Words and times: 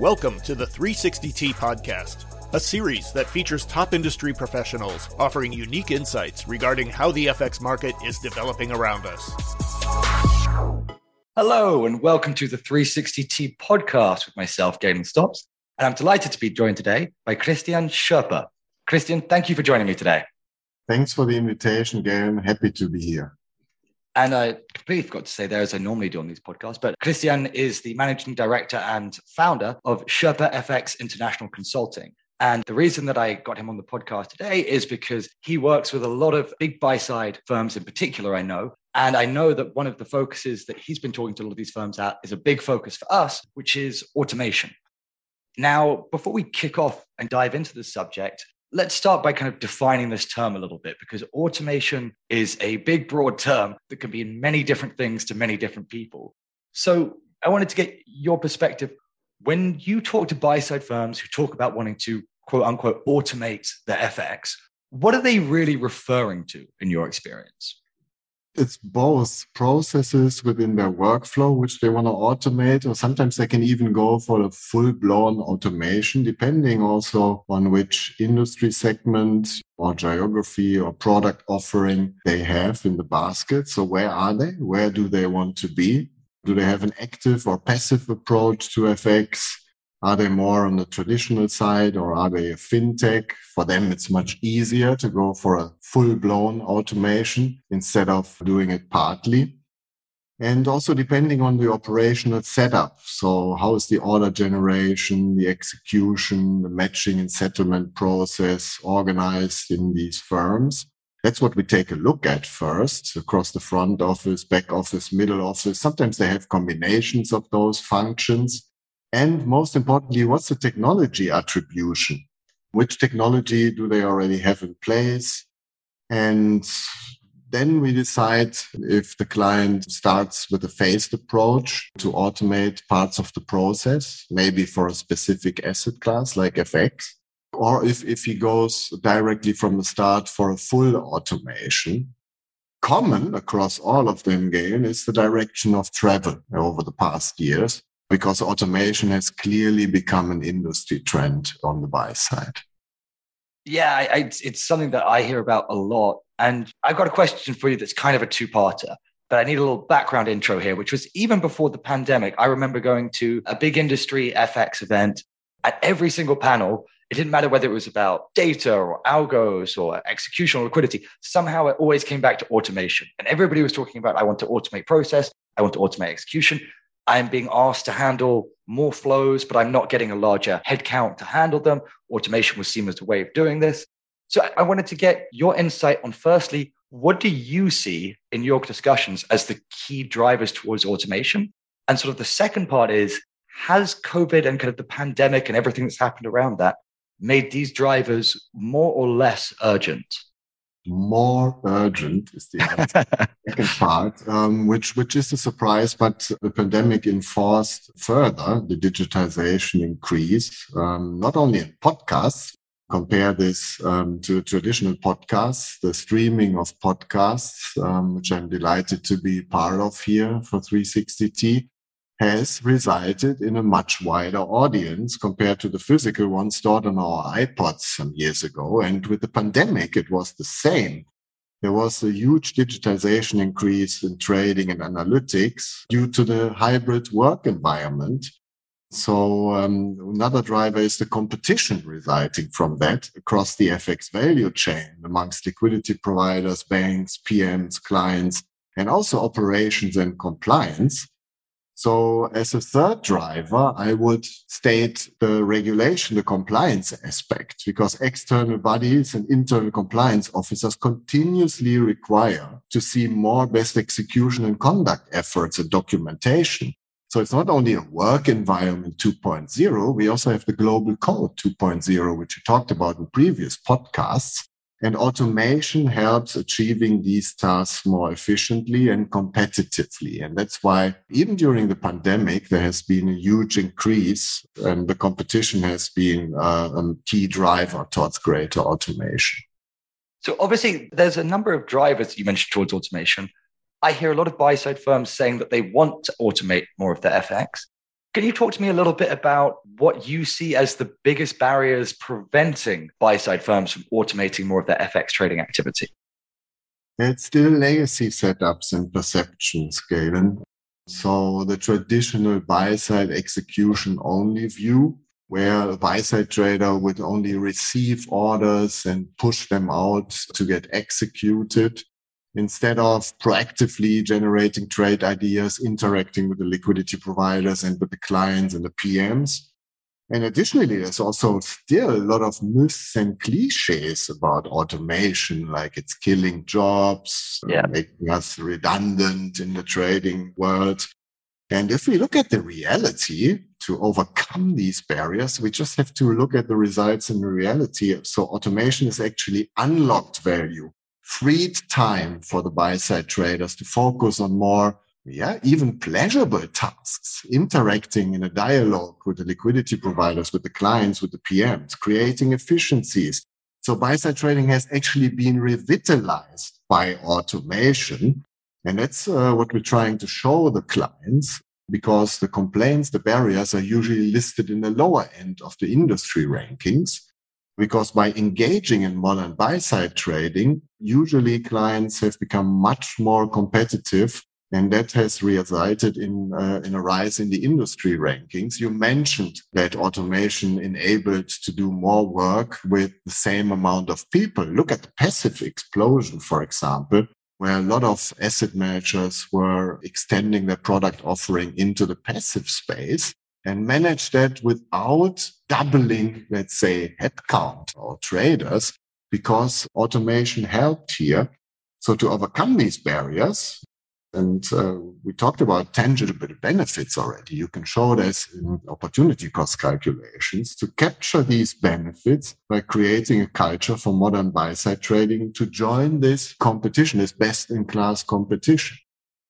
Welcome 0.00 0.40
to 0.44 0.54
the 0.54 0.64
360T 0.64 1.50
Podcast, 1.56 2.24
a 2.54 2.58
series 2.58 3.12
that 3.12 3.28
features 3.28 3.66
top 3.66 3.92
industry 3.92 4.32
professionals 4.32 5.10
offering 5.18 5.52
unique 5.52 5.90
insights 5.90 6.48
regarding 6.48 6.88
how 6.88 7.12
the 7.12 7.26
FX 7.26 7.60
market 7.60 7.94
is 8.02 8.18
developing 8.18 8.72
around 8.72 9.04
us. 9.04 9.30
Hello, 11.36 11.84
and 11.84 12.00
welcome 12.00 12.32
to 12.32 12.48
the 12.48 12.56
360T 12.56 13.58
Podcast 13.58 14.24
with 14.24 14.34
myself, 14.38 14.80
Galen 14.80 15.04
Stops. 15.04 15.46
And 15.76 15.86
I'm 15.86 15.92
delighted 15.92 16.32
to 16.32 16.40
be 16.40 16.48
joined 16.48 16.78
today 16.78 17.10
by 17.26 17.34
Christian 17.34 17.88
Schöper. 17.88 18.46
Christian, 18.86 19.20
thank 19.20 19.50
you 19.50 19.54
for 19.54 19.62
joining 19.62 19.86
me 19.86 19.94
today. 19.94 20.24
Thanks 20.88 21.12
for 21.12 21.26
the 21.26 21.36
invitation, 21.36 22.02
Galen. 22.02 22.38
Happy 22.38 22.72
to 22.72 22.88
be 22.88 23.02
here. 23.02 23.36
And 24.16 24.34
I 24.34 24.56
completely 24.74 25.02
forgot 25.02 25.26
to 25.26 25.32
say 25.32 25.46
there, 25.46 25.60
as 25.60 25.72
I 25.72 25.78
normally 25.78 26.08
do 26.08 26.18
on 26.18 26.26
these 26.26 26.40
podcasts, 26.40 26.80
but 26.80 26.98
Christian 27.00 27.46
is 27.46 27.80
the 27.80 27.94
managing 27.94 28.34
director 28.34 28.78
and 28.78 29.16
founder 29.36 29.76
of 29.84 30.04
Schöper 30.06 30.52
FX 30.52 30.98
International 30.98 31.48
Consulting. 31.48 32.12
And 32.40 32.64
the 32.66 32.74
reason 32.74 33.04
that 33.06 33.18
I 33.18 33.34
got 33.34 33.58
him 33.58 33.68
on 33.68 33.76
the 33.76 33.82
podcast 33.82 34.28
today 34.28 34.60
is 34.60 34.86
because 34.86 35.28
he 35.42 35.58
works 35.58 35.92
with 35.92 36.04
a 36.04 36.08
lot 36.08 36.32
of 36.32 36.52
big 36.58 36.80
buy 36.80 36.96
side 36.96 37.38
firms 37.46 37.76
in 37.76 37.84
particular, 37.84 38.34
I 38.34 38.42
know. 38.42 38.72
And 38.94 39.14
I 39.14 39.26
know 39.26 39.52
that 39.52 39.76
one 39.76 39.86
of 39.86 39.98
the 39.98 40.06
focuses 40.06 40.64
that 40.66 40.78
he's 40.78 40.98
been 40.98 41.12
talking 41.12 41.34
to 41.34 41.42
a 41.42 41.44
lot 41.44 41.52
of 41.52 41.58
these 41.58 41.70
firms 41.70 41.98
at 41.98 42.16
is 42.24 42.32
a 42.32 42.36
big 42.38 42.62
focus 42.62 42.96
for 42.96 43.12
us, 43.12 43.46
which 43.54 43.76
is 43.76 44.08
automation. 44.16 44.70
Now, 45.58 46.06
before 46.10 46.32
we 46.32 46.42
kick 46.42 46.78
off 46.78 47.04
and 47.18 47.28
dive 47.28 47.54
into 47.54 47.74
the 47.74 47.84
subject, 47.84 48.44
let's 48.72 48.94
start 48.94 49.22
by 49.22 49.32
kind 49.32 49.52
of 49.52 49.58
defining 49.58 50.10
this 50.10 50.26
term 50.26 50.54
a 50.54 50.58
little 50.58 50.78
bit 50.78 50.96
because 51.00 51.22
automation 51.34 52.12
is 52.28 52.56
a 52.60 52.76
big, 52.78 53.08
broad 53.08 53.38
term 53.38 53.76
that 53.88 53.96
can 53.96 54.10
be 54.10 54.20
in 54.20 54.40
many 54.40 54.62
different 54.62 54.96
things 54.96 55.24
to 55.26 55.34
many 55.34 55.56
different 55.56 55.88
people. 55.88 56.34
So 56.72 57.16
I 57.44 57.48
wanted 57.48 57.68
to 57.70 57.76
get 57.76 57.98
your 58.06 58.38
perspective. 58.38 58.92
When 59.42 59.78
you 59.80 60.00
talk 60.00 60.28
to 60.28 60.34
buy 60.34 60.60
side 60.60 60.84
firms 60.84 61.18
who 61.18 61.28
talk 61.28 61.54
about 61.54 61.74
wanting 61.74 61.96
to 62.02 62.22
quote 62.46 62.62
unquote 62.62 63.04
automate 63.06 63.68
their 63.86 63.96
FX, 63.96 64.54
what 64.90 65.14
are 65.14 65.22
they 65.22 65.38
really 65.38 65.76
referring 65.76 66.44
to 66.48 66.66
in 66.80 66.90
your 66.90 67.06
experience? 67.06 67.80
It's 68.54 68.76
both 68.76 69.46
processes 69.54 70.42
within 70.44 70.76
their 70.76 70.90
workflow, 70.90 71.56
which 71.56 71.80
they 71.80 71.88
want 71.88 72.06
to 72.06 72.10
automate, 72.12 72.88
or 72.88 72.94
sometimes 72.94 73.36
they 73.36 73.46
can 73.46 73.62
even 73.62 73.92
go 73.92 74.18
for 74.18 74.42
a 74.42 74.50
full 74.50 74.92
blown 74.92 75.38
automation, 75.40 76.22
depending 76.22 76.82
also 76.82 77.44
on 77.48 77.70
which 77.70 78.16
industry 78.18 78.70
segment 78.72 79.48
or 79.78 79.94
geography 79.94 80.78
or 80.78 80.92
product 80.92 81.42
offering 81.48 82.14
they 82.24 82.40
have 82.40 82.84
in 82.84 82.96
the 82.96 83.04
basket. 83.04 83.68
So 83.68 83.84
where 83.84 84.10
are 84.10 84.34
they? 84.34 84.52
Where 84.58 84.90
do 84.90 85.08
they 85.08 85.26
want 85.26 85.56
to 85.58 85.68
be? 85.68 86.10
Do 86.44 86.54
they 86.54 86.64
have 86.64 86.82
an 86.82 86.92
active 87.00 87.46
or 87.46 87.58
passive 87.58 88.08
approach 88.08 88.74
to 88.74 88.82
FX? 88.82 89.52
Are 90.02 90.16
they 90.16 90.28
more 90.28 90.64
on 90.64 90.76
the 90.76 90.86
traditional 90.86 91.46
side 91.48 91.96
or 91.96 92.14
are 92.14 92.30
they 92.30 92.52
a 92.52 92.56
fintech? 92.56 93.32
For 93.54 93.66
them, 93.66 93.92
it's 93.92 94.08
much 94.08 94.38
easier 94.40 94.96
to 94.96 95.08
go 95.10 95.34
for 95.34 95.56
a 95.56 95.72
full 95.82 96.16
blown 96.16 96.62
automation 96.62 97.62
instead 97.70 98.08
of 98.08 98.34
doing 98.44 98.70
it 98.70 98.88
partly. 98.88 99.58
And 100.40 100.66
also 100.66 100.94
depending 100.94 101.42
on 101.42 101.58
the 101.58 101.70
operational 101.70 102.40
setup. 102.42 102.96
So 103.04 103.56
how 103.56 103.74
is 103.74 103.88
the 103.88 103.98
order 103.98 104.30
generation, 104.30 105.36
the 105.36 105.48
execution, 105.48 106.62
the 106.62 106.70
matching 106.70 107.20
and 107.20 107.30
settlement 107.30 107.94
process 107.94 108.78
organized 108.82 109.70
in 109.70 109.92
these 109.92 110.18
firms? 110.18 110.86
That's 111.22 111.42
what 111.42 111.56
we 111.56 111.62
take 111.62 111.90
a 111.90 111.96
look 111.96 112.24
at 112.24 112.46
first 112.46 113.14
across 113.16 113.50
the 113.50 113.60
front 113.60 114.00
office, 114.00 114.44
back 114.44 114.72
office, 114.72 115.12
middle 115.12 115.46
office. 115.46 115.78
Sometimes 115.78 116.16
they 116.16 116.28
have 116.28 116.48
combinations 116.48 117.34
of 117.34 117.44
those 117.50 117.78
functions. 117.78 118.69
And 119.12 119.46
most 119.46 119.74
importantly, 119.74 120.24
what's 120.24 120.48
the 120.48 120.54
technology 120.54 121.30
attribution? 121.30 122.24
Which 122.72 122.98
technology 122.98 123.70
do 123.72 123.88
they 123.88 124.04
already 124.04 124.38
have 124.38 124.62
in 124.62 124.76
place? 124.80 125.46
And 126.08 126.64
then 127.50 127.80
we 127.80 127.92
decide 127.92 128.56
if 128.74 129.16
the 129.16 129.24
client 129.24 129.90
starts 129.90 130.48
with 130.50 130.64
a 130.64 130.68
phased 130.68 131.12
approach 131.12 131.90
to 131.98 132.12
automate 132.12 132.86
parts 132.88 133.18
of 133.18 133.32
the 133.32 133.40
process, 133.40 134.26
maybe 134.30 134.64
for 134.64 134.86
a 134.86 134.94
specific 134.94 135.64
asset 135.66 136.00
class 136.00 136.36
like 136.36 136.54
FX, 136.54 137.06
or 137.52 137.84
if, 137.84 138.04
if 138.04 138.24
he 138.24 138.34
goes 138.34 138.90
directly 139.02 139.52
from 139.52 139.76
the 139.76 139.84
start 139.84 140.28
for 140.28 140.52
a 140.52 140.56
full 140.56 140.96
automation. 140.96 142.14
Common 142.82 143.34
across 143.34 143.78
all 143.80 144.08
of 144.08 144.22
them, 144.22 144.50
Gail, 144.50 144.84
is 144.84 145.04
the 145.04 145.12
direction 145.12 145.74
of 145.74 145.90
travel 145.90 146.40
over 146.54 146.82
the 146.82 146.92
past 146.92 147.38
years 147.40 147.82
because 148.10 148.42
automation 148.42 149.08
has 149.08 149.30
clearly 149.30 149.86
become 149.86 150.32
an 150.32 150.42
industry 150.42 150.98
trend 150.98 151.52
on 151.62 151.80
the 151.80 151.86
buy 151.86 152.12
side. 152.12 152.58
Yeah, 153.64 153.94
I, 153.94 154.02
I, 154.12 154.18
it's 154.42 154.64
something 154.66 154.90
that 154.90 155.06
I 155.06 155.22
hear 155.22 155.38
about 155.38 155.66
a 155.70 155.74
lot. 155.74 156.18
And 156.38 156.70
I've 156.82 156.96
got 156.96 157.06
a 157.06 157.10
question 157.10 157.54
for 157.54 157.68
you 157.68 157.76
that's 157.76 157.92
kind 157.92 158.16
of 158.16 158.22
a 158.22 158.26
two 158.26 158.48
parter, 158.48 158.96
but 159.28 159.38
I 159.38 159.44
need 159.44 159.58
a 159.58 159.60
little 159.60 159.78
background 159.78 160.26
intro 160.26 160.58
here, 160.58 160.74
which 160.74 160.90
was 160.90 161.08
even 161.14 161.38
before 161.38 161.70
the 161.70 161.78
pandemic. 161.78 162.34
I 162.36 162.46
remember 162.46 162.80
going 162.80 163.10
to 163.16 163.42
a 163.46 163.54
big 163.54 163.78
industry 163.78 164.32
FX 164.32 164.82
event 164.82 165.22
at 165.62 165.78
every 165.82 166.10
single 166.10 166.36
panel. 166.36 166.86
It 167.10 167.14
didn't 167.14 167.30
matter 167.30 167.48
whether 167.48 167.68
it 167.68 167.72
was 167.72 167.86
about 167.86 168.34
data 168.34 168.74
or 168.74 169.00
algos 169.06 169.76
or 169.76 170.02
execution 170.08 170.60
or 170.60 170.64
liquidity. 170.64 171.06
Somehow 171.20 171.66
it 171.68 171.76
always 171.78 172.02
came 172.02 172.20
back 172.20 172.38
to 172.38 172.46
automation. 172.48 173.06
And 173.18 173.28
everybody 173.28 173.62
was 173.62 173.72
talking 173.72 173.98
about, 173.98 174.16
I 174.16 174.24
want 174.24 174.38
to 174.40 174.46
automate 174.46 174.86
process, 174.86 175.30
I 175.56 175.62
want 175.62 175.74
to 175.74 175.80
automate 175.80 176.08
execution. 176.08 176.60
I'm 177.10 177.26
being 177.26 177.48
asked 177.50 177.86
to 177.86 177.92
handle 177.92 178.50
more 178.68 178.92
flows, 178.92 179.44
but 179.44 179.56
I'm 179.56 179.72
not 179.72 179.90
getting 179.90 180.12
a 180.12 180.14
larger 180.14 180.62
headcount 180.64 181.16
to 181.16 181.24
handle 181.24 181.58
them. 181.58 181.80
Automation 182.08 182.56
was 182.56 182.68
seen 182.68 182.88
as 182.88 183.00
a 183.00 183.04
way 183.04 183.20
of 183.20 183.32
doing 183.34 183.58
this. 183.58 183.84
So 184.28 184.48
I 184.56 184.62
wanted 184.62 184.86
to 184.86 184.94
get 184.94 185.26
your 185.32 185.56
insight 185.56 185.98
on 186.04 186.12
firstly, 186.12 186.72
what 186.90 187.18
do 187.18 187.28
you 187.28 187.68
see 187.68 188.16
in 188.30 188.44
your 188.44 188.60
discussions 188.60 189.24
as 189.24 189.46
the 189.46 189.60
key 189.70 190.04
drivers 190.04 190.52
towards 190.52 190.84
automation? 190.84 191.52
And 191.88 191.98
sort 191.98 192.12
of 192.12 192.16
the 192.16 192.24
second 192.24 192.68
part 192.68 192.92
is, 192.92 193.20
has 193.48 194.00
COVID 194.02 194.46
and 194.46 194.60
kind 194.60 194.70
of 194.70 194.76
the 194.76 194.84
pandemic 194.84 195.48
and 195.48 195.56
everything 195.56 195.86
that's 195.86 195.98
happened 195.98 196.28
around 196.28 196.58
that 196.58 196.76
made 197.18 197.50
these 197.50 197.72
drivers 197.72 198.48
more 198.54 198.92
or 198.92 199.08
less 199.08 199.52
urgent? 199.64 200.06
More 200.86 201.60
urgent 201.64 202.30
is 202.34 202.48
the 202.48 202.58
second 203.48 203.68
part, 203.78 204.28
um, 204.28 204.66
which 204.66 204.96
which 204.96 205.16
is 205.16 205.32
a 205.32 205.36
surprise. 205.36 205.94
But 205.94 206.30
the 206.40 206.50
pandemic 206.50 207.06
enforced 207.06 207.90
further 207.96 208.62
the 208.66 208.76
digitization 208.76 209.82
increase, 209.82 210.66
um, 210.76 211.20
not 211.20 211.36
only 211.36 211.60
in 211.60 211.76
podcasts. 211.82 212.54
Compare 212.90 213.34
this 213.34 213.80
um, 213.84 214.18
to 214.22 214.42
traditional 214.42 214.94
podcasts, 214.94 215.78
the 215.80 215.94
streaming 215.94 216.58
of 216.58 216.76
podcasts, 216.80 217.80
um, 217.80 218.16
which 218.16 218.32
I'm 218.32 218.48
delighted 218.48 219.04
to 219.04 219.16
be 219.16 219.42
part 219.42 219.78
of 219.78 220.00
here 220.00 220.40
for 220.42 220.58
360T 220.58 221.68
has 222.20 222.62
resulted 222.62 223.40
in 223.40 223.56
a 223.56 223.62
much 223.62 224.02
wider 224.02 224.40
audience 224.40 225.16
compared 225.16 225.58
to 225.58 225.70
the 225.70 225.78
physical 225.78 226.28
one 226.28 226.50
stored 226.50 226.84
on 226.84 226.98
our 226.98 227.34
iPods 227.34 227.80
some 227.80 228.12
years 228.14 228.44
ago. 228.44 228.82
And 228.82 229.06
with 229.06 229.22
the 229.22 229.28
pandemic, 229.28 229.96
it 229.96 230.10
was 230.10 230.34
the 230.34 230.44
same. 230.44 231.06
There 231.62 231.72
was 231.72 232.02
a 232.02 232.12
huge 232.12 232.52
digitization 232.52 233.40
increase 233.40 234.02
in 234.02 234.18
trading 234.18 234.70
and 234.70 234.80
analytics 234.80 235.86
due 235.88 236.08
to 236.08 236.22
the 236.22 236.50
hybrid 236.50 237.10
work 237.10 237.46
environment. 237.46 238.26
So 238.90 239.54
um, 239.54 239.96
another 240.14 240.42
driver 240.42 240.80
is 240.80 240.98
the 240.98 241.06
competition 241.06 241.82
resulting 241.86 242.48
from 242.48 242.76
that 242.78 243.08
across 243.16 243.56
the 243.56 243.68
FX 243.68 244.12
value 244.12 244.50
chain 244.50 244.88
amongst 245.06 245.46
liquidity 245.46 245.94
providers, 245.94 246.64
banks, 246.64 247.18
PMs, 247.26 247.82
clients, 247.82 248.42
and 248.76 248.90
also 248.90 249.20
operations 249.20 249.96
and 249.96 250.18
compliance. 250.18 251.08
So 251.80 252.26
as 252.34 252.52
a 252.52 252.60
third 252.60 253.00
driver, 253.00 253.72
I 253.74 253.94
would 253.94 254.26
state 254.26 255.08
the 255.18 255.42
regulation, 255.42 256.14
the 256.14 256.22
compliance 256.22 256.92
aspect, 257.02 257.62
because 257.64 257.98
external 258.02 258.58
bodies 258.58 259.14
and 259.14 259.24
internal 259.30 259.70
compliance 259.70 260.30
officers 260.34 260.76
continuously 260.76 261.78
require 261.78 262.60
to 262.68 262.82
see 262.82 263.06
more 263.06 263.46
best 263.46 263.78
execution 263.78 264.44
and 264.44 264.60
conduct 264.60 265.08
efforts 265.12 265.58
and 265.58 265.70
documentation. 265.70 266.74
So 267.08 267.20
it's 267.20 267.32
not 267.32 267.48
only 267.48 267.72
a 267.72 267.86
work 267.90 268.28
environment 268.28 268.98
2.0, 268.98 269.94
we 269.94 270.08
also 270.08 270.32
have 270.32 270.44
the 270.44 270.52
global 270.52 270.96
code 270.98 271.34
2.0, 271.38 272.18
which 272.18 272.36
we 272.36 272.42
talked 272.46 272.70
about 272.70 272.98
in 272.98 273.06
previous 273.06 273.56
podcasts. 273.56 274.49
And 274.82 274.96
automation 274.96 275.86
helps 275.86 276.36
achieving 276.36 277.02
these 277.02 277.34
tasks 277.34 277.84
more 277.84 278.12
efficiently 278.12 278.88
and 278.88 279.10
competitively. 279.10 280.24
And 280.24 280.36
that's 280.36 280.62
why 280.62 280.94
even 281.10 281.36
during 281.36 281.68
the 281.68 281.76
pandemic, 281.76 282.48
there 282.48 282.62
has 282.62 282.80
been 282.80 283.10
a 283.10 283.12
huge 283.12 283.58
increase 283.58 284.42
and 284.64 284.88
the 284.88 284.94
competition 284.94 285.62
has 285.62 285.90
been 285.90 286.32
uh, 286.34 286.70
a 286.74 286.94
key 287.04 287.26
driver 287.26 287.86
towards 287.90 288.16
greater 288.16 288.60
automation. 288.60 289.44
So 290.20 290.36
obviously 290.40 290.88
there's 290.92 291.18
a 291.18 291.24
number 291.24 291.52
of 291.52 291.66
drivers 291.66 292.18
you 292.18 292.24
mentioned 292.24 292.52
towards 292.52 292.72
automation. 292.72 293.28
I 293.82 293.92
hear 293.92 294.12
a 294.12 294.14
lot 294.14 294.28
of 294.28 294.38
buy 294.38 294.54
side 294.54 294.78
firms 294.78 295.10
saying 295.10 295.38
that 295.38 295.50
they 295.50 295.62
want 295.62 296.04
to 296.04 296.14
automate 296.20 296.66
more 296.78 296.92
of 296.92 297.00
their 297.00 297.20
FX. 297.20 297.66
Can 298.12 298.24
you 298.24 298.32
talk 298.32 298.52
to 298.54 298.62
me 298.62 298.68
a 298.68 298.72
little 298.72 298.92
bit 298.92 299.12
about 299.12 299.58
what 299.78 300.08
you 300.08 300.24
see 300.24 300.56
as 300.56 300.74
the 300.74 300.92
biggest 301.04 301.38
barriers 301.38 301.92
preventing 301.92 302.90
buy 302.98 303.16
side 303.16 303.42
firms 303.42 303.70
from 303.70 303.84
automating 303.92 304.46
more 304.46 304.60
of 304.60 304.66
their 304.66 304.78
FX 304.78 305.08
trading 305.10 305.38
activity? 305.38 305.86
It's 306.98 307.26
still 307.26 307.52
legacy 307.52 308.08
setups 308.08 308.72
and 308.72 308.92
perceptions, 308.92 309.80
Galen. 309.88 310.42
So 310.88 311.44
the 311.44 311.56
traditional 311.56 312.40
buy 312.40 312.74
side 312.74 313.10
execution 313.10 313.96
only 314.02 314.48
view, 314.48 314.98
where 315.28 315.70
a 315.70 315.76
buy 315.76 316.00
side 316.00 316.30
trader 316.30 316.76
would 316.76 317.00
only 317.00 317.36
receive 317.36 318.06
orders 318.08 318.86
and 318.86 319.06
push 319.18 319.48
them 319.48 319.70
out 319.70 320.10
to 320.34 320.44
get 320.44 320.66
executed 320.72 321.80
instead 322.34 322.78
of 322.78 323.16
proactively 323.18 324.04
generating 324.04 324.68
trade 324.68 325.02
ideas, 325.02 325.60
interacting 325.64 326.28
with 326.28 326.38
the 326.38 326.44
liquidity 326.44 326.96
providers 326.96 327.64
and 327.64 327.78
with 327.80 327.90
the 327.90 327.96
clients 327.96 328.54
and 328.54 328.64
the 328.64 328.70
PMs. 328.70 329.40
And 330.12 330.24
additionally, 330.24 330.78
there's 330.78 330.98
also 330.98 331.38
still 331.40 331.90
a 331.90 331.98
lot 331.98 332.22
of 332.22 332.42
myths 332.42 332.96
and 332.96 333.18
cliches 333.20 334.10
about 334.10 334.46
automation, 334.46 335.46
like 335.46 335.76
it's 335.76 335.94
killing 335.94 336.44
jobs, 336.46 337.40
yeah. 337.46 337.66
making 337.68 338.10
us 338.10 338.36
redundant 338.38 339.38
in 339.38 339.54
the 339.54 339.62
trading 339.62 340.34
world. 340.36 340.84
And 341.50 341.70
if 341.70 341.86
we 341.86 341.98
look 341.98 342.16
at 342.16 342.30
the 342.30 342.42
reality 342.42 343.40
to 343.60 343.80
overcome 343.80 344.56
these 344.56 344.82
barriers, 344.82 345.40
we 345.40 345.50
just 345.50 345.76
have 345.76 345.92
to 345.94 346.12
look 346.12 346.34
at 346.34 346.48
the 346.48 346.56
results 346.56 347.10
in 347.10 347.20
reality. 347.20 348.00
So 348.02 348.24
automation 348.24 348.88
is 348.88 349.00
actually 349.00 349.50
unlocked 349.56 350.20
value 350.20 350.72
freed 351.10 351.58
time 351.68 352.20
for 352.20 352.40
the 352.40 352.50
buy 352.50 352.76
side 352.76 353.08
traders 353.08 353.56
to 353.56 353.64
focus 353.64 354.20
on 354.20 354.30
more, 354.30 354.78
yeah, 355.04 355.40
even 355.42 355.76
pleasurable 355.76 356.46
tasks, 356.46 357.26
interacting 357.32 358.14
in 358.14 358.22
a 358.22 358.28
dialogue 358.28 358.96
with 359.04 359.18
the 359.18 359.24
liquidity 359.24 359.76
providers, 359.76 360.32
with 360.32 360.44
the 360.44 360.48
clients, 360.48 361.02
with 361.02 361.10
the 361.10 361.18
PMs, 361.18 361.78
creating 361.78 362.32
efficiencies. 362.32 363.26
So 363.60 363.74
buy 363.74 363.96
side 363.96 364.16
trading 364.16 364.46
has 364.48 364.68
actually 364.72 365.08
been 365.08 365.40
revitalized 365.40 366.60
by 366.68 366.94
automation. 366.98 368.24
And 368.64 368.78
that's 368.78 369.08
uh, 369.08 369.34
what 369.34 369.52
we're 369.52 369.60
trying 369.60 369.98
to 369.98 370.06
show 370.06 370.48
the 370.48 370.62
clients 370.62 371.42
because 371.70 372.18
the 372.18 372.28
complaints, 372.28 372.90
the 372.90 373.00
barriers 373.00 373.52
are 373.52 373.60
usually 373.60 374.12
listed 374.12 374.48
in 374.48 374.60
the 374.60 374.70
lower 374.70 375.08
end 375.18 375.40
of 375.42 375.56
the 375.60 375.72
industry 375.72 376.24
rankings 376.24 377.00
because 377.60 377.90
by 377.90 378.10
engaging 378.12 378.82
in 378.82 378.96
modern 378.96 379.34
buy 379.34 379.58
side 379.58 379.94
trading, 379.94 380.62
usually 380.78 381.38
clients 381.38 382.00
have 382.00 382.18
become 382.18 382.46
much 382.46 382.98
more 382.98 383.28
competitive. 383.28 384.22
And 384.50 384.72
that 384.72 384.90
has 384.92 385.22
resulted 385.22 385.98
in, 385.98 386.32
uh, 386.32 386.62
in 386.64 386.74
a 386.74 386.80
rise 386.80 387.20
in 387.20 387.28
the 387.28 387.44
industry 387.44 387.98
rankings. 387.98 388.58
You 388.58 388.70
mentioned 388.70 389.36
that 389.52 389.76
automation 389.76 390.58
enabled 390.58 391.28
to 391.44 391.52
do 391.52 391.70
more 391.70 392.08
work 392.08 392.58
with 392.64 392.92
the 393.04 393.12
same 393.12 393.52
amount 393.52 393.90
of 393.90 394.10
people. 394.10 394.44
Look 394.44 394.72
at 394.72 394.82
the 394.82 394.92
passive 394.98 395.42
explosion, 395.42 396.18
for 396.18 396.42
example, 396.42 397.06
where 397.38 397.58
a 397.58 397.62
lot 397.62 397.84
of 397.84 398.12
asset 398.20 398.54
managers 398.54 399.26
were 399.30 399.78
extending 399.84 400.46
their 400.46 400.56
product 400.56 401.02
offering 401.04 401.52
into 401.58 401.84
the 401.84 401.94
passive 401.94 402.48
space 402.48 403.14
and 403.44 403.66
manage 403.66 404.10
that 404.10 404.42
without 404.42 405.30
doubling, 405.48 406.26
let's 406.30 406.58
say, 406.58 406.94
headcount 407.00 407.72
or 407.76 407.98
traders, 407.98 408.72
because 409.10 409.66
automation 409.74 410.44
helped 410.44 410.96
here. 410.96 411.30
So 411.80 411.94
to 411.96 412.10
overcome 412.10 412.56
these 412.56 412.76
barriers, 412.76 413.64
and 414.12 414.44
uh, 414.52 414.74
we 415.04 415.12
talked 415.12 415.40
about 415.40 415.72
tangible 415.72 416.28
benefits 416.42 416.98
already. 416.98 417.36
You 417.36 417.46
can 417.46 417.64
show 417.64 417.94
this 417.94 418.28
in 418.34 418.60
opportunity 418.68 419.30
cost 419.30 419.60
calculations 419.60 420.56
to 420.56 420.66
capture 420.72 421.22
these 421.22 421.54
benefits 421.54 422.34
by 422.48 422.60
creating 422.60 423.20
a 423.20 423.28
culture 423.28 423.76
for 423.76 423.92
modern 423.92 424.30
buy 424.30 424.54
side 424.54 424.80
trading 424.80 425.32
to 425.34 425.46
join 425.46 426.00
this 426.00 426.34
competition, 426.34 426.98
this 426.98 427.12
best 427.12 427.50
in 427.50 427.64
class 427.64 428.02
competition. 428.02 428.78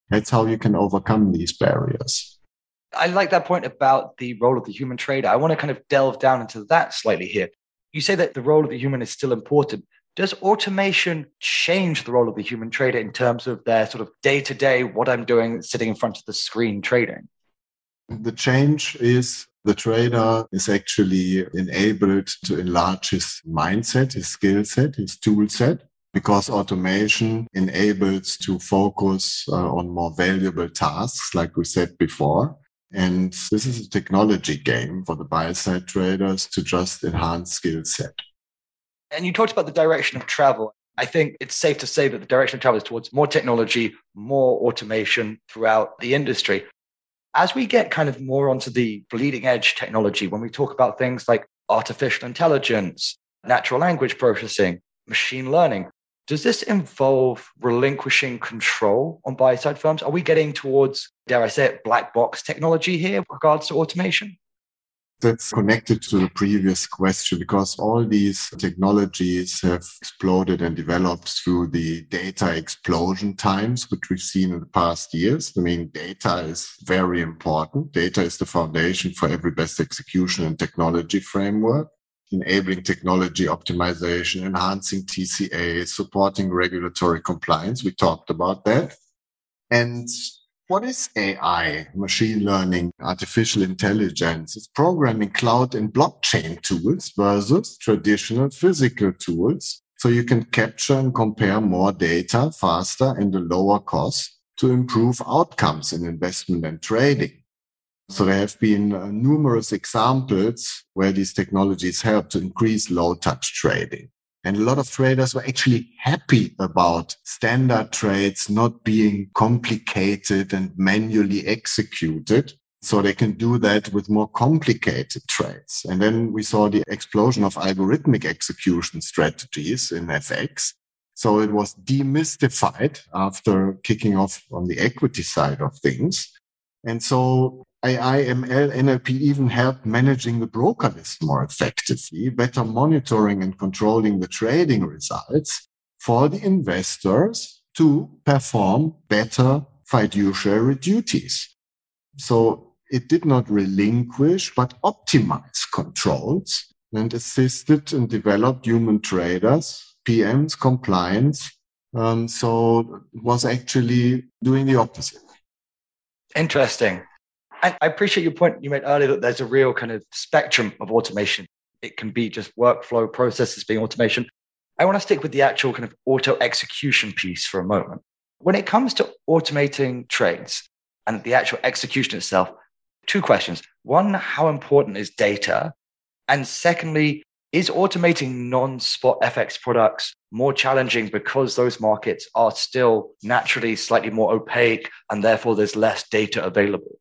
That's 0.08 0.30
how 0.30 0.46
you 0.46 0.56
can 0.56 0.74
overcome 0.74 1.32
these 1.32 1.56
barriers. 1.56 2.39
I 3.00 3.06
like 3.06 3.30
that 3.30 3.46
point 3.46 3.64
about 3.64 4.18
the 4.18 4.34
role 4.34 4.58
of 4.58 4.66
the 4.66 4.72
human 4.72 4.98
trader. 4.98 5.26
I 5.26 5.36
want 5.36 5.52
to 5.52 5.56
kind 5.56 5.70
of 5.70 5.80
delve 5.88 6.18
down 6.18 6.42
into 6.42 6.64
that 6.64 6.92
slightly 6.92 7.26
here. 7.26 7.48
You 7.92 8.02
say 8.02 8.14
that 8.14 8.34
the 8.34 8.42
role 8.42 8.62
of 8.62 8.70
the 8.70 8.78
human 8.78 9.00
is 9.00 9.10
still 9.10 9.32
important. 9.32 9.86
Does 10.16 10.34
automation 10.34 11.26
change 11.38 12.04
the 12.04 12.12
role 12.12 12.28
of 12.28 12.36
the 12.36 12.42
human 12.42 12.68
trader 12.68 12.98
in 12.98 13.12
terms 13.12 13.46
of 13.46 13.64
their 13.64 13.86
sort 13.86 14.02
of 14.02 14.10
day 14.22 14.42
to 14.42 14.52
day, 14.52 14.84
what 14.84 15.08
I'm 15.08 15.24
doing 15.24 15.62
sitting 15.62 15.88
in 15.88 15.94
front 15.94 16.18
of 16.18 16.24
the 16.26 16.34
screen 16.34 16.82
trading? 16.82 17.26
The 18.10 18.32
change 18.32 18.96
is 18.96 19.46
the 19.64 19.74
trader 19.74 20.44
is 20.52 20.68
actually 20.68 21.46
enabled 21.54 22.26
to 22.44 22.58
enlarge 22.58 23.10
his 23.10 23.40
mindset, 23.48 24.12
his 24.12 24.28
skill 24.28 24.62
set, 24.64 24.96
his 24.96 25.16
tool 25.16 25.48
set, 25.48 25.84
because 26.12 26.50
automation 26.50 27.46
enables 27.54 28.36
to 28.38 28.58
focus 28.58 29.46
uh, 29.48 29.72
on 29.72 29.88
more 29.88 30.12
valuable 30.14 30.68
tasks, 30.68 31.34
like 31.34 31.56
we 31.56 31.64
said 31.64 31.96
before. 31.96 32.58
And 32.92 33.32
this 33.50 33.66
is 33.66 33.86
a 33.86 33.90
technology 33.90 34.56
game 34.56 35.04
for 35.04 35.14
the 35.14 35.24
buy 35.24 35.52
side 35.52 35.86
traders 35.86 36.46
to 36.48 36.62
just 36.62 37.04
enhance 37.04 37.52
skill 37.52 37.84
set. 37.84 38.14
And 39.10 39.24
you 39.24 39.32
talked 39.32 39.52
about 39.52 39.66
the 39.66 39.72
direction 39.72 40.16
of 40.16 40.26
travel. 40.26 40.74
I 40.98 41.06
think 41.06 41.36
it's 41.40 41.54
safe 41.54 41.78
to 41.78 41.86
say 41.86 42.08
that 42.08 42.18
the 42.18 42.26
direction 42.26 42.56
of 42.56 42.62
travel 42.62 42.78
is 42.78 42.84
towards 42.84 43.12
more 43.12 43.26
technology, 43.26 43.94
more 44.14 44.58
automation 44.60 45.40
throughout 45.48 45.98
the 46.00 46.14
industry. 46.14 46.64
As 47.34 47.54
we 47.54 47.66
get 47.66 47.92
kind 47.92 48.08
of 48.08 48.20
more 48.20 48.48
onto 48.48 48.70
the 48.70 49.04
bleeding 49.08 49.46
edge 49.46 49.76
technology, 49.76 50.26
when 50.26 50.40
we 50.40 50.50
talk 50.50 50.72
about 50.72 50.98
things 50.98 51.28
like 51.28 51.46
artificial 51.68 52.26
intelligence, 52.26 53.16
natural 53.44 53.80
language 53.80 54.18
processing, 54.18 54.80
machine 55.06 55.50
learning, 55.52 55.88
does 56.26 56.42
this 56.42 56.62
involve 56.62 57.48
relinquishing 57.60 58.38
control 58.38 59.20
on 59.24 59.34
buy 59.34 59.56
side 59.56 59.78
firms? 59.78 60.02
Are 60.02 60.10
we 60.10 60.22
getting 60.22 60.52
towards, 60.52 61.10
dare 61.30 61.44
I 61.44 61.48
say 61.48 61.66
it, 61.66 61.84
black 61.84 62.12
box 62.12 62.42
technology 62.42 62.98
here 62.98 63.20
with 63.20 63.28
regards 63.30 63.68
to 63.68 63.74
automation? 63.74 64.36
That's 65.20 65.52
connected 65.52 66.02
to 66.02 66.18
the 66.18 66.30
previous 66.30 66.86
question 66.88 67.38
because 67.38 67.78
all 67.78 68.04
these 68.04 68.48
technologies 68.58 69.60
have 69.60 69.84
exploded 70.00 70.60
and 70.60 70.74
developed 70.74 71.28
through 71.28 71.68
the 71.68 72.02
data 72.06 72.56
explosion 72.56 73.36
times, 73.36 73.90
which 73.90 74.08
we've 74.10 74.18
seen 74.18 74.52
in 74.54 74.60
the 74.60 74.66
past 74.66 75.14
years. 75.14 75.52
I 75.56 75.60
mean, 75.60 75.90
data 75.92 76.38
is 76.38 76.68
very 76.82 77.20
important. 77.20 77.92
Data 77.92 78.22
is 78.22 78.38
the 78.38 78.46
foundation 78.46 79.12
for 79.12 79.28
every 79.28 79.52
best 79.52 79.78
execution 79.78 80.46
and 80.46 80.58
technology 80.58 81.20
framework 81.20 81.88
enabling 82.32 82.80
technology 82.84 83.46
optimization, 83.46 84.42
enhancing 84.42 85.02
TCA, 85.02 85.84
supporting 85.84 86.48
regulatory 86.48 87.20
compliance. 87.20 87.82
We 87.82 87.90
talked 87.90 88.30
about 88.30 88.64
that. 88.66 88.94
And 89.68 90.08
what 90.70 90.84
is 90.84 91.10
AI, 91.16 91.88
machine 91.96 92.44
learning, 92.44 92.92
artificial 93.00 93.62
intelligence? 93.62 94.56
It's 94.56 94.68
programming 94.68 95.30
cloud 95.30 95.74
and 95.74 95.92
blockchain 95.92 96.62
tools 96.62 97.10
versus 97.16 97.76
traditional 97.76 98.50
physical 98.50 99.12
tools. 99.14 99.82
So 99.98 100.10
you 100.10 100.22
can 100.22 100.44
capture 100.44 100.96
and 100.96 101.12
compare 101.12 101.60
more 101.60 101.90
data 101.90 102.52
faster 102.52 103.16
and 103.18 103.34
at 103.34 103.48
lower 103.48 103.80
cost 103.80 104.38
to 104.58 104.70
improve 104.70 105.20
outcomes 105.26 105.92
in 105.92 106.06
investment 106.06 106.64
and 106.64 106.80
trading. 106.80 107.42
So 108.08 108.24
there 108.24 108.38
have 108.38 108.56
been 108.60 108.94
uh, 108.94 109.06
numerous 109.06 109.72
examples 109.72 110.84
where 110.94 111.10
these 111.10 111.34
technologies 111.34 112.00
help 112.00 112.30
to 112.30 112.38
increase 112.38 112.92
low 112.92 113.16
touch 113.16 113.54
trading. 113.54 114.08
And 114.44 114.56
a 114.56 114.60
lot 114.60 114.78
of 114.78 114.90
traders 114.90 115.34
were 115.34 115.44
actually 115.46 115.90
happy 115.98 116.54
about 116.58 117.14
standard 117.24 117.92
trades 117.92 118.48
not 118.48 118.82
being 118.84 119.30
complicated 119.34 120.54
and 120.54 120.72
manually 120.78 121.46
executed. 121.46 122.54
So 122.82 123.02
they 123.02 123.12
can 123.12 123.32
do 123.32 123.58
that 123.58 123.92
with 123.92 124.08
more 124.08 124.28
complicated 124.28 125.22
trades. 125.28 125.84
And 125.88 126.00
then 126.00 126.32
we 126.32 126.42
saw 126.42 126.70
the 126.70 126.82
explosion 126.88 127.44
of 127.44 127.54
algorithmic 127.56 128.24
execution 128.24 129.02
strategies 129.02 129.92
in 129.92 130.06
FX. 130.06 130.72
So 131.14 131.40
it 131.40 131.52
was 131.52 131.74
demystified 131.74 132.98
after 133.12 133.74
kicking 133.82 134.16
off 134.16 134.42
on 134.50 134.64
the 134.64 134.78
equity 134.78 135.22
side 135.22 135.60
of 135.60 135.76
things. 135.78 136.32
And 136.86 137.02
so 137.02 137.64
AI, 137.82 138.24
ML, 138.24 138.74
NLP 138.74 139.10
even 139.10 139.48
help 139.48 139.86
managing 139.86 140.38
the 140.40 140.46
broker 140.46 140.90
list 140.90 141.22
more 141.22 141.42
effectively, 141.42 142.28
better 142.28 142.64
monitoring 142.64 143.42
and 143.42 143.58
controlling 143.58 144.20
the 144.20 144.28
trading 144.28 144.84
results 144.84 145.68
for 145.98 146.28
the 146.28 146.44
investors 146.44 147.62
to 147.76 148.10
perform 148.24 148.94
better 149.08 149.64
fiduciary 149.86 150.74
duties. 150.74 151.56
So 152.18 152.74
it 152.90 153.08
did 153.08 153.24
not 153.24 153.48
relinquish, 153.50 154.54
but 154.54 154.74
optimize 154.82 155.62
controls 155.72 156.66
and 156.92 157.12
assisted 157.14 157.92
and 157.92 158.08
developed 158.08 158.66
human 158.66 159.00
traders, 159.00 159.96
PMs, 160.06 160.58
compliance. 160.58 161.50
Um, 161.94 162.28
so 162.28 163.04
was 163.14 163.44
actually 163.44 164.24
doing 164.42 164.66
the 164.66 164.76
opposite. 164.76 165.22
Interesting. 166.36 167.02
And 167.62 167.76
I 167.80 167.86
appreciate 167.86 168.24
your 168.24 168.32
point 168.32 168.62
you 168.62 168.70
made 168.70 168.82
earlier 168.84 169.08
that 169.08 169.20
there's 169.20 169.40
a 169.40 169.46
real 169.46 169.72
kind 169.72 169.92
of 169.92 170.04
spectrum 170.12 170.72
of 170.80 170.90
automation. 170.90 171.46
It 171.82 171.96
can 171.96 172.10
be 172.10 172.28
just 172.28 172.56
workflow 172.56 173.10
processes 173.12 173.64
being 173.64 173.80
automation. 173.80 174.26
I 174.78 174.84
want 174.84 174.96
to 174.96 175.00
stick 175.00 175.22
with 175.22 175.32
the 175.32 175.42
actual 175.42 175.72
kind 175.72 175.84
of 175.84 175.94
auto 176.06 176.36
execution 176.40 177.12
piece 177.12 177.46
for 177.46 177.60
a 177.60 177.64
moment. 177.64 178.00
When 178.38 178.54
it 178.54 178.66
comes 178.66 178.94
to 178.94 179.10
automating 179.28 180.08
trades 180.08 180.68
and 181.06 181.22
the 181.22 181.34
actual 181.34 181.58
execution 181.62 182.16
itself, 182.16 182.50
two 183.06 183.20
questions. 183.20 183.62
One, 183.82 184.14
how 184.14 184.48
important 184.48 184.96
is 184.96 185.10
data? 185.10 185.72
And 186.28 186.46
secondly, 186.46 187.22
is 187.52 187.68
automating 187.68 188.48
non 188.48 188.78
spot 188.78 189.20
FX 189.22 189.60
products 189.60 190.14
more 190.30 190.52
challenging 190.52 191.08
because 191.08 191.56
those 191.56 191.80
markets 191.80 192.28
are 192.34 192.52
still 192.52 193.10
naturally 193.22 193.74
slightly 193.74 194.10
more 194.10 194.32
opaque 194.32 194.88
and 195.10 195.24
therefore 195.24 195.56
there's 195.56 195.74
less 195.74 196.08
data 196.08 196.44
available? 196.44 196.98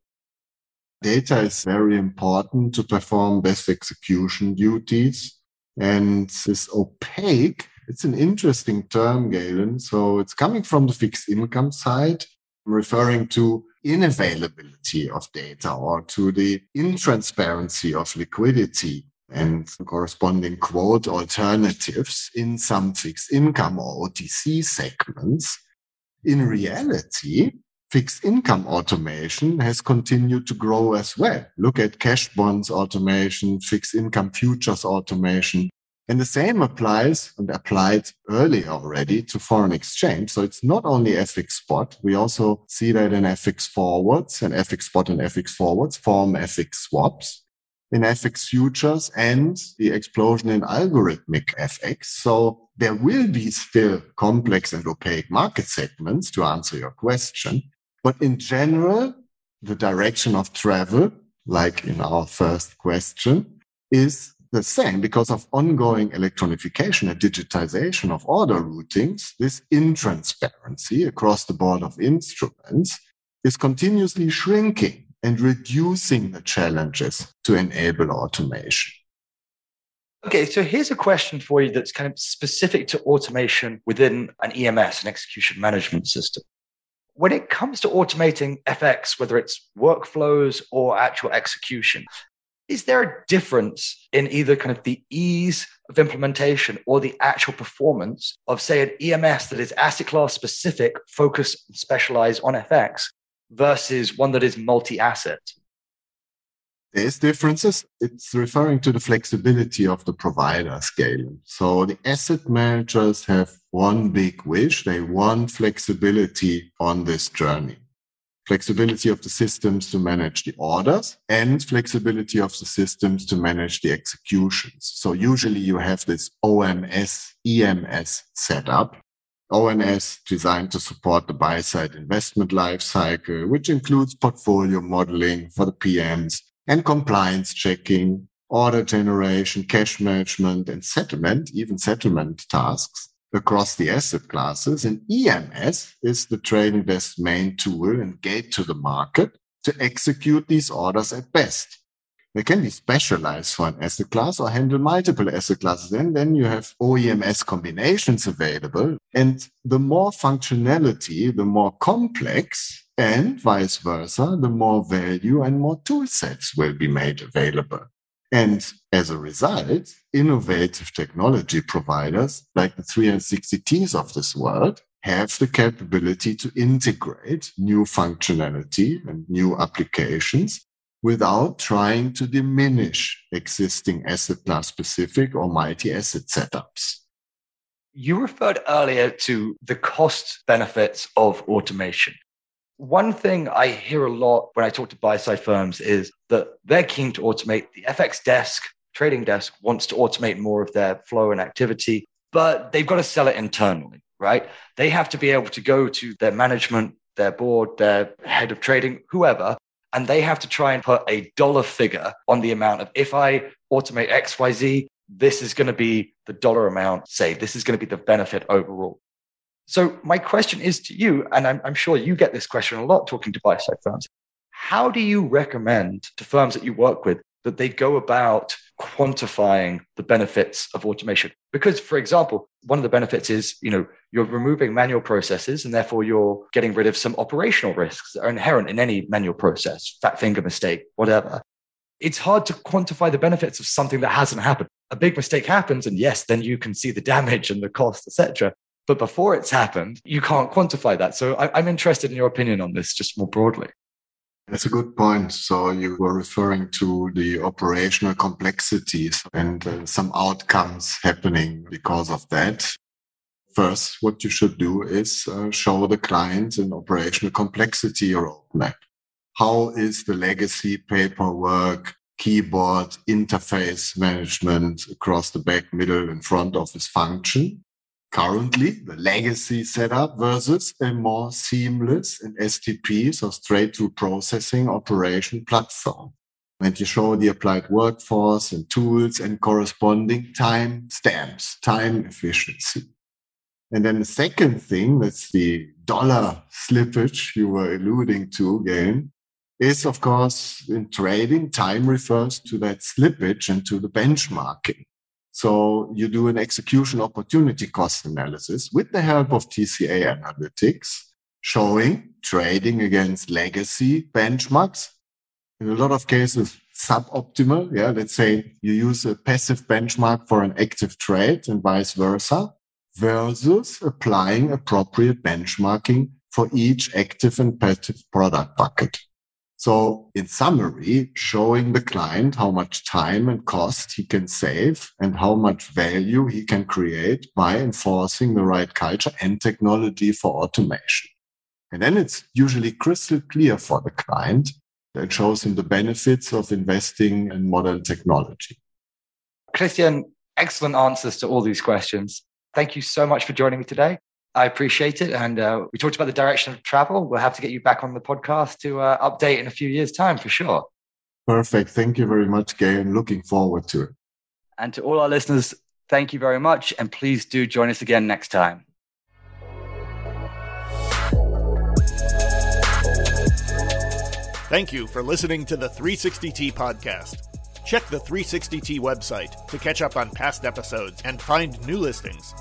Data 1.02 1.40
is 1.40 1.64
very 1.64 1.96
important 1.96 2.74
to 2.74 2.82
perform 2.82 3.40
best 3.40 3.68
execution 3.68 4.54
duties. 4.54 5.38
And 5.78 6.28
this 6.28 6.68
opaque, 6.74 7.66
it's 7.88 8.04
an 8.04 8.14
interesting 8.14 8.82
term, 8.88 9.30
Galen. 9.30 9.80
So 9.80 10.18
it's 10.18 10.34
coming 10.34 10.62
from 10.62 10.86
the 10.86 10.92
fixed 10.92 11.30
income 11.30 11.72
side, 11.72 12.26
referring 12.66 13.28
to 13.28 13.64
inavailability 13.84 15.08
of 15.08 15.26
data 15.32 15.72
or 15.72 16.02
to 16.02 16.32
the 16.32 16.60
intransparency 16.76 17.94
of 17.94 18.14
liquidity 18.14 19.06
and 19.32 19.70
corresponding 19.86 20.58
quote 20.58 21.08
alternatives 21.08 22.30
in 22.34 22.58
some 22.58 22.92
fixed 22.92 23.32
income 23.32 23.78
or 23.78 24.08
OTC 24.08 24.62
segments. 24.64 25.58
In 26.24 26.46
reality, 26.46 27.52
fixed 27.90 28.24
income 28.24 28.66
automation 28.66 29.58
has 29.58 29.80
continued 29.80 30.46
to 30.46 30.54
grow 30.54 30.94
as 30.94 31.18
well. 31.18 31.44
Look 31.58 31.78
at 31.78 31.98
cash 31.98 32.32
bonds 32.34 32.70
automation, 32.70 33.60
fixed 33.60 33.94
income 33.94 34.30
futures 34.30 34.84
automation. 34.84 35.70
And 36.08 36.20
the 36.20 36.24
same 36.24 36.62
applies 36.62 37.32
and 37.38 37.50
applied 37.50 38.08
earlier 38.28 38.68
already 38.68 39.22
to 39.24 39.38
foreign 39.38 39.72
exchange. 39.72 40.30
So 40.30 40.42
it's 40.42 40.64
not 40.64 40.84
only 40.84 41.12
FX 41.12 41.52
spot. 41.52 41.96
We 42.02 42.14
also 42.14 42.64
see 42.68 42.92
that 42.92 43.12
in 43.12 43.24
FX 43.24 43.68
forwards 43.68 44.42
and 44.42 44.54
FX 44.54 44.84
spot 44.84 45.08
and 45.08 45.20
FX 45.20 45.50
forwards 45.50 45.96
form 45.96 46.34
FX 46.34 46.74
swaps 46.74 47.44
in 47.92 48.02
FX 48.02 48.46
futures 48.46 49.10
and 49.16 49.56
the 49.78 49.90
explosion 49.90 50.48
in 50.48 50.60
algorithmic 50.62 51.54
FX. 51.58 52.04
So 52.06 52.68
there 52.76 52.94
will 52.94 53.28
be 53.28 53.50
still 53.50 54.00
complex 54.16 54.72
and 54.72 54.86
opaque 54.86 55.30
market 55.30 55.66
segments 55.66 56.30
to 56.32 56.44
answer 56.44 56.76
your 56.76 56.92
question. 56.92 57.62
But 58.02 58.20
in 58.22 58.38
general, 58.38 59.14
the 59.62 59.74
direction 59.74 60.34
of 60.34 60.52
travel, 60.52 61.12
like 61.46 61.84
in 61.84 62.00
our 62.00 62.26
first 62.26 62.78
question, 62.78 63.60
is 63.90 64.34
the 64.52 64.62
same 64.62 65.00
because 65.00 65.30
of 65.30 65.46
ongoing 65.52 66.10
electronification 66.10 67.10
and 67.10 67.20
digitization 67.20 68.10
of 68.10 68.26
order 68.26 68.60
routings. 68.60 69.32
This 69.38 69.62
intransparency 69.72 71.06
across 71.06 71.44
the 71.44 71.52
board 71.52 71.82
of 71.82 72.00
instruments 72.00 72.98
is 73.44 73.56
continuously 73.56 74.28
shrinking 74.28 75.06
and 75.22 75.40
reducing 75.40 76.30
the 76.30 76.40
challenges 76.40 77.32
to 77.44 77.54
enable 77.54 78.10
automation. 78.10 78.92
Okay, 80.26 80.44
so 80.44 80.62
here's 80.62 80.90
a 80.90 80.96
question 80.96 81.40
for 81.40 81.62
you 81.62 81.70
that's 81.70 81.92
kind 81.92 82.10
of 82.10 82.18
specific 82.18 82.88
to 82.88 83.00
automation 83.00 83.80
within 83.86 84.30
an 84.42 84.52
EMS, 84.52 85.02
an 85.02 85.08
execution 85.08 85.60
management 85.60 86.06
system. 86.06 86.42
When 87.14 87.32
it 87.32 87.50
comes 87.50 87.80
to 87.80 87.88
automating 87.88 88.62
FX, 88.64 89.18
whether 89.18 89.36
it's 89.36 89.68
workflows 89.76 90.62
or 90.70 90.98
actual 90.98 91.30
execution, 91.30 92.04
is 92.68 92.84
there 92.84 93.02
a 93.02 93.24
difference 93.26 94.08
in 94.12 94.30
either 94.30 94.54
kind 94.54 94.70
of 94.76 94.84
the 94.84 95.02
ease 95.10 95.66
of 95.88 95.98
implementation 95.98 96.78
or 96.86 97.00
the 97.00 97.16
actual 97.20 97.52
performance 97.52 98.38
of, 98.46 98.62
say, 98.62 98.80
an 98.80 98.90
EMS 99.00 99.48
that 99.48 99.58
is 99.58 99.72
asset 99.72 100.06
class 100.06 100.32
specific, 100.32 100.94
focused, 101.08 101.64
and 101.68 101.76
specialize 101.76 102.38
on 102.40 102.54
FX 102.54 103.06
versus 103.50 104.16
one 104.16 104.30
that 104.32 104.44
is 104.44 104.56
multi-asset? 104.56 105.40
There's 106.92 107.20
differences. 107.20 107.84
It's 108.00 108.34
referring 108.34 108.80
to 108.80 108.90
the 108.90 108.98
flexibility 108.98 109.86
of 109.86 110.04
the 110.04 110.12
provider 110.12 110.76
scale. 110.80 111.36
So 111.44 111.86
the 111.86 111.98
asset 112.04 112.48
managers 112.48 113.24
have 113.26 113.52
one 113.70 114.10
big 114.10 114.42
wish. 114.44 114.84
They 114.84 115.00
want 115.00 115.52
flexibility 115.52 116.72
on 116.80 117.04
this 117.04 117.28
journey. 117.28 117.76
Flexibility 118.48 119.08
of 119.08 119.22
the 119.22 119.28
systems 119.28 119.92
to 119.92 120.00
manage 120.00 120.42
the 120.42 120.54
orders 120.58 121.16
and 121.28 121.62
flexibility 121.62 122.40
of 122.40 122.58
the 122.58 122.66
systems 122.66 123.24
to 123.26 123.36
manage 123.36 123.80
the 123.82 123.92
executions. 123.92 124.90
So 124.96 125.12
usually 125.12 125.60
you 125.60 125.78
have 125.78 126.04
this 126.06 126.30
OMS, 126.44 127.34
EMS 127.46 128.24
setup 128.34 128.96
OMS 129.52 130.18
designed 130.28 130.70
to 130.70 130.78
support 130.78 131.26
the 131.26 131.34
buy 131.34 131.60
side 131.60 131.96
investment 131.96 132.52
lifecycle, 132.52 133.48
which 133.48 133.68
includes 133.68 134.14
portfolio 134.14 134.80
modeling 134.80 135.50
for 135.50 135.66
the 135.66 135.72
PMs 135.72 136.40
and 136.66 136.84
compliance 136.84 137.54
checking, 137.54 138.28
order 138.48 138.82
generation, 138.82 139.62
cash 139.62 140.00
management, 140.00 140.68
and 140.68 140.84
settlement, 140.84 141.50
even 141.52 141.78
settlement 141.78 142.46
tasks 142.48 143.10
across 143.32 143.76
the 143.76 143.90
asset 143.90 144.28
classes. 144.28 144.84
And 144.84 145.02
EMS 145.10 145.94
is 146.02 146.26
the 146.26 146.38
trading 146.38 146.84
desk 146.84 147.18
main 147.18 147.56
tool 147.56 148.00
and 148.00 148.20
gate 148.20 148.52
to 148.52 148.64
the 148.64 148.74
market 148.74 149.36
to 149.64 149.74
execute 149.78 150.48
these 150.48 150.70
orders 150.70 151.12
at 151.12 151.32
best. 151.32 151.79
They 152.34 152.44
can 152.44 152.62
be 152.62 152.70
specialized 152.70 153.54
for 153.54 153.68
an 153.68 153.76
asset 153.80 154.10
class 154.10 154.38
or 154.38 154.50
handle 154.50 154.78
multiple 154.78 155.34
asset 155.34 155.60
classes. 155.60 155.92
And 155.92 156.16
then 156.16 156.36
you 156.36 156.44
have 156.44 156.74
OEMS 156.80 157.44
combinations 157.44 158.26
available. 158.26 158.98
And 159.14 159.46
the 159.64 159.80
more 159.80 160.12
functionality, 160.12 161.34
the 161.34 161.44
more 161.44 161.72
complex 161.72 162.86
and 162.96 163.40
vice 163.40 163.78
versa, 163.78 164.38
the 164.40 164.48
more 164.48 164.84
value 164.84 165.42
and 165.42 165.58
more 165.58 165.80
tool 165.84 166.06
sets 166.06 166.56
will 166.56 166.74
be 166.74 166.86
made 166.86 167.20
available. 167.20 167.86
And 168.30 168.64
as 168.92 169.10
a 169.10 169.18
result, 169.18 169.92
innovative 170.12 170.92
technology 170.92 171.60
providers 171.60 172.46
like 172.54 172.76
the 172.76 172.82
360Ts 172.82 173.98
of 173.98 174.14
this 174.14 174.36
world 174.36 174.82
have 175.02 175.36
the 175.38 175.48
capability 175.48 176.36
to 176.36 176.52
integrate 176.54 177.50
new 177.58 177.84
functionality 177.84 178.98
and 179.08 179.28
new 179.28 179.56
applications 179.56 180.64
without 181.02 181.58
trying 181.58 182.12
to 182.12 182.26
diminish 182.26 183.22
existing 183.32 184.04
asset 184.06 184.38
class 184.44 184.68
specific 184.68 185.34
or 185.34 185.48
multi 185.48 185.92
asset 185.92 186.22
setups. 186.22 186.96
You 187.92 188.20
referred 188.20 188.60
earlier 188.68 189.10
to 189.10 189.56
the 189.62 189.74
cost 189.74 190.44
benefits 190.46 191.08
of 191.16 191.42
automation. 191.42 192.14
One 192.76 193.12
thing 193.12 193.48
I 193.48 193.68
hear 193.68 194.06
a 194.06 194.12
lot 194.12 194.50
when 194.54 194.64
I 194.64 194.70
talk 194.70 194.88
to 194.90 194.96
buy 194.96 195.16
side 195.16 195.40
firms 195.40 195.80
is 195.80 196.12
that 196.28 196.48
they're 196.64 196.84
keen 196.84 197.12
to 197.12 197.22
automate. 197.22 197.66
The 197.74 197.82
FX 197.82 198.22
desk, 198.22 198.62
trading 198.94 199.24
desk 199.24 199.54
wants 199.60 199.86
to 199.86 199.96
automate 199.96 200.38
more 200.38 200.62
of 200.62 200.72
their 200.72 201.02
flow 201.06 201.32
and 201.32 201.40
activity, 201.40 202.06
but 202.32 202.72
they've 202.72 202.86
got 202.86 202.96
to 202.96 203.02
sell 203.02 203.28
it 203.28 203.36
internally, 203.36 204.02
right? 204.18 204.48
They 204.76 204.88
have 204.90 205.08
to 205.10 205.18
be 205.18 205.30
able 205.30 205.48
to 205.48 205.60
go 205.60 205.88
to 205.88 206.14
their 206.20 206.32
management, 206.32 206.94
their 207.16 207.32
board, 207.32 207.76
their 207.76 208.14
head 208.24 208.52
of 208.52 208.60
trading, 208.60 209.00
whoever, 209.10 209.56
and 209.92 210.06
they 210.06 210.20
have 210.20 210.38
to 210.40 210.48
try 210.48 210.72
and 210.74 210.82
put 210.82 211.02
a 211.08 211.32
dollar 211.36 211.62
figure 211.62 212.12
on 212.28 212.40
the 212.40 212.52
amount 212.52 212.80
of 212.80 212.90
if 212.94 213.14
I 213.14 213.50
automate 213.72 214.10
XYZ, 214.10 214.86
this 215.08 215.42
is 215.42 215.54
going 215.54 215.66
to 215.66 215.72
be 215.72 216.14
the 216.26 216.32
dollar 216.32 216.66
amount 216.66 217.08
saved. 217.08 217.40
This 217.40 217.56
is 217.56 217.64
going 217.64 217.78
to 217.78 217.84
be 217.84 217.90
the 217.90 218.00
benefit 218.00 218.44
overall. 218.48 219.00
So 219.66 219.98
my 220.02 220.18
question 220.18 220.60
is 220.60 220.80
to 220.82 220.94
you, 220.94 221.26
and 221.32 221.46
I'm, 221.46 221.60
I'm 221.64 221.74
sure 221.74 221.96
you 221.96 222.16
get 222.16 222.32
this 222.32 222.46
question 222.46 222.78
a 222.78 222.84
lot 222.84 223.06
talking 223.06 223.32
to 223.32 223.40
buy 223.42 223.56
side 223.56 223.76
firms. 223.82 224.06
How 224.50 224.90
do 224.90 225.00
you 225.00 225.26
recommend 225.26 226.04
to 226.16 226.24
firms 226.24 226.54
that 226.54 226.64
you 226.64 226.72
work 226.72 227.04
with 227.04 227.18
that 227.44 227.56
they 227.56 227.68
go 227.68 227.96
about 227.96 228.56
quantifying 228.80 229.80
the 229.96 230.02
benefits 230.02 230.68
of 230.74 230.86
automation. 230.86 231.30
Because, 231.52 231.80
for 231.80 231.98
example, 231.98 232.48
one 232.64 232.78
of 232.78 232.84
the 232.84 232.88
benefits 232.88 233.28
is, 233.28 233.56
you 233.60 233.70
know, 233.70 233.86
you're 234.12 234.24
removing 234.24 234.72
manual 234.72 235.00
processes 235.00 235.64
and 235.64 235.74
therefore 235.74 236.04
you're 236.04 236.46
getting 236.52 236.74
rid 236.74 236.86
of 236.86 236.96
some 236.96 237.14
operational 237.18 237.74
risks 237.74 238.12
that 238.12 238.22
are 238.22 238.28
inherent 238.28 238.70
in 238.70 238.78
any 238.78 239.06
manual 239.08 239.34
process, 239.34 239.98
fat 240.00 240.20
finger 240.20 240.42
mistake, 240.42 240.84
whatever. 240.94 241.42
It's 241.98 242.18
hard 242.18 242.46
to 242.46 242.54
quantify 242.54 243.10
the 243.10 243.18
benefits 243.18 243.58
of 243.58 243.66
something 243.66 244.00
that 244.00 244.12
hasn't 244.12 244.42
happened. 244.42 244.68
A 244.90 244.96
big 244.96 245.16
mistake 245.16 245.44
happens, 245.44 245.86
and 245.86 245.98
yes, 245.98 246.24
then 246.24 246.42
you 246.42 246.56
can 246.56 246.74
see 246.74 246.92
the 246.92 247.00
damage 247.00 247.50
and 247.50 247.62
the 247.62 247.68
cost, 247.68 248.06
etc. 248.06 248.54
But 248.86 248.98
before 248.98 249.34
it's 249.34 249.50
happened, 249.50 250.00
you 250.04 250.20
can't 250.20 250.50
quantify 250.50 250.96
that. 250.98 251.14
So 251.14 251.34
I, 251.34 251.58
I'm 251.58 251.68
interested 251.68 252.10
in 252.10 252.16
your 252.16 252.26
opinion 252.26 252.60
on 252.60 252.72
this, 252.72 252.94
just 252.94 253.18
more 253.18 253.28
broadly. 253.28 253.68
That's 254.50 254.66
a 254.66 254.68
good 254.68 254.96
point. 254.96 255.32
So 255.32 255.70
you 255.70 255.96
were 255.96 256.12
referring 256.12 256.70
to 256.80 257.12
the 257.14 257.40
operational 257.40 258.16
complexities 258.16 259.22
and 259.32 259.64
uh, 259.64 259.86
some 259.86 260.10
outcomes 260.12 260.98
happening 261.04 261.64
because 261.70 262.10
of 262.10 262.28
that. 262.30 262.68
First, 263.54 263.98
what 264.00 264.24
you 264.24 264.30
should 264.30 264.58
do 264.58 264.82
is 264.82 265.28
uh, 265.28 265.52
show 265.52 265.86
the 265.86 265.98
client 265.98 266.58
an 266.58 266.72
operational 266.72 267.30
complexity 267.30 268.10
roadmap. 268.10 268.74
how 269.38 269.70
is 269.70 270.02
the 270.04 270.14
legacy 270.14 270.78
paperwork, 270.78 271.94
keyboard, 272.18 272.96
interface 273.08 273.96
management 273.96 274.82
across 274.90 275.30
the 275.30 275.38
back, 275.38 275.72
middle, 275.72 276.10
and 276.10 276.24
front 276.24 276.56
office 276.56 276.88
function? 276.88 277.64
Currently, 278.10 278.70
the 278.84 278.96
legacy 278.96 279.62
setup 279.62 280.18
versus 280.18 280.74
a 280.80 280.92
more 280.92 281.30
seamless 281.30 282.20
and 282.22 282.36
STP, 282.38 283.14
so 283.14 283.30
straight 283.30 283.76
through 283.76 283.90
processing 283.90 284.68
operation 284.68 285.44
platform. 285.44 286.12
And 286.60 286.78
you 286.78 286.86
show 286.86 287.14
the 287.14 287.28
applied 287.28 287.70
workforce 287.70 288.50
and 288.50 288.68
tools 288.68 289.20
and 289.20 289.40
corresponding 289.40 290.32
time 290.34 290.90
stamps, 290.90 291.58
time 291.60 292.04
efficiency. 292.04 292.82
And 293.70 293.84
then 293.84 294.00
the 294.00 294.04
second 294.04 294.60
thing, 294.60 294.98
that's 294.98 295.30
the 295.30 295.68
dollar 295.84 296.42
slippage 296.50 297.36
you 297.36 297.48
were 297.48 297.76
alluding 297.76 298.30
to 298.30 298.56
again, 298.56 299.12
is 299.60 299.86
of 299.86 300.00
course 300.00 300.68
in 300.68 300.88
trading, 300.90 301.50
time 301.50 301.88
refers 301.88 302.40
to 302.40 302.58
that 302.58 302.80
slippage 302.80 303.48
and 303.48 303.64
to 303.66 303.78
the 303.78 303.88
benchmarking. 303.88 304.84
So 305.32 305.92
you 305.94 306.08
do 306.08 306.28
an 306.28 306.38
execution 306.38 307.00
opportunity 307.00 307.66
cost 307.66 308.04
analysis 308.04 308.70
with 308.72 308.90
the 308.92 309.00
help 309.00 309.32
of 309.32 309.48
TCA 309.48 310.20
analytics, 310.20 311.02
showing 311.40 312.14
trading 312.22 312.82
against 312.82 313.30
legacy 313.30 314.08
benchmarks. 314.12 314.88
In 315.60 315.68
a 315.68 315.74
lot 315.74 315.92
of 315.92 316.06
cases, 316.06 316.58
suboptimal. 316.74 317.76
Yeah. 317.76 317.90
Let's 317.90 318.14
say 318.14 318.52
you 318.62 318.72
use 318.72 319.04
a 319.04 319.14
passive 319.14 319.66
benchmark 319.66 320.28
for 320.28 320.42
an 320.42 320.54
active 320.58 320.98
trade 320.98 321.48
and 321.48 321.62
vice 321.62 321.92
versa 321.92 322.52
versus 322.96 323.78
applying 323.82 324.52
appropriate 324.52 325.22
benchmarking 325.22 326.10
for 326.32 326.48
each 326.52 326.94
active 326.94 327.38
and 327.38 327.58
passive 327.58 328.02
product 328.12 328.56
bucket. 328.56 328.98
So 329.60 330.10
in 330.14 330.26
summary, 330.26 331.10
showing 331.16 331.74
the 331.74 331.82
client 331.82 332.34
how 332.34 332.50
much 332.50 332.86
time 332.86 333.28
and 333.28 333.44
cost 333.44 333.92
he 333.92 334.06
can 334.06 334.26
save 334.26 334.90
and 335.02 335.14
how 335.14 335.34
much 335.34 335.66
value 335.66 336.28
he 336.28 336.46
can 336.46 336.64
create 336.64 337.28
by 337.36 337.58
enforcing 337.58 338.32
the 338.32 338.42
right 338.42 338.72
culture 338.72 339.10
and 339.20 339.38
technology 339.38 340.12
for 340.12 340.42
automation. 340.42 341.10
And 341.72 341.82
then 341.82 341.98
it's 341.98 342.24
usually 342.32 342.72
crystal 342.72 343.20
clear 343.20 343.58
for 343.58 343.82
the 343.82 343.90
client 343.90 344.48
that 344.94 345.12
shows 345.12 345.42
him 345.42 345.56
the 345.56 345.62
benefits 345.62 346.32
of 346.32 346.50
investing 346.52 347.30
in 347.30 347.50
modern 347.50 347.82
technology. 347.82 348.56
Christian, 349.54 350.10
excellent 350.38 350.74
answers 350.74 351.18
to 351.18 351.28
all 351.28 351.42
these 351.42 351.60
questions. 351.60 352.22
Thank 352.54 352.76
you 352.76 352.80
so 352.80 353.06
much 353.06 353.26
for 353.26 353.34
joining 353.34 353.58
me 353.58 353.66
today. 353.66 353.98
I 354.34 354.44
appreciate 354.44 355.02
it. 355.02 355.12
And 355.12 355.38
uh, 355.38 355.66
we 355.72 355.78
talked 355.78 355.96
about 355.96 356.06
the 356.06 356.12
direction 356.12 356.52
of 356.52 356.62
travel. 356.62 357.06
We'll 357.06 357.20
have 357.20 357.34
to 357.36 357.42
get 357.42 357.50
you 357.50 357.60
back 357.60 357.82
on 357.82 357.94
the 357.94 358.00
podcast 358.00 358.58
to 358.58 358.80
uh, 358.80 359.10
update 359.10 359.38
in 359.38 359.46
a 359.46 359.50
few 359.50 359.68
years' 359.68 359.92
time 359.92 360.18
for 360.18 360.28
sure. 360.28 360.66
Perfect. 361.26 361.70
Thank 361.70 361.98
you 361.98 362.06
very 362.06 362.26
much, 362.26 362.56
Gay. 362.56 362.80
I'm 362.80 362.94
looking 362.94 363.22
forward 363.22 363.66
to 363.68 363.82
it. 363.82 363.90
And 364.58 364.74
to 364.74 364.82
all 364.82 365.00
our 365.00 365.08
listeners, 365.08 365.54
thank 365.88 366.12
you 366.12 366.18
very 366.18 366.38
much. 366.38 366.74
And 366.78 366.90
please 366.90 367.24
do 367.24 367.46
join 367.46 367.70
us 367.70 367.82
again 367.82 368.06
next 368.06 368.28
time. 368.28 368.66
Thank 374.48 374.72
you 374.72 374.88
for 374.88 375.02
listening 375.02 375.44
to 375.46 375.56
the 375.56 375.68
360T 375.68 376.52
podcast. 376.52 377.16
Check 377.64 377.86
the 377.86 377.98
360T 377.98 378.80
website 378.80 379.46
to 379.46 379.58
catch 379.58 379.80
up 379.80 379.96
on 379.96 380.10
past 380.10 380.44
episodes 380.44 381.00
and 381.04 381.22
find 381.22 381.64
new 381.68 381.78
listings. 381.78 382.34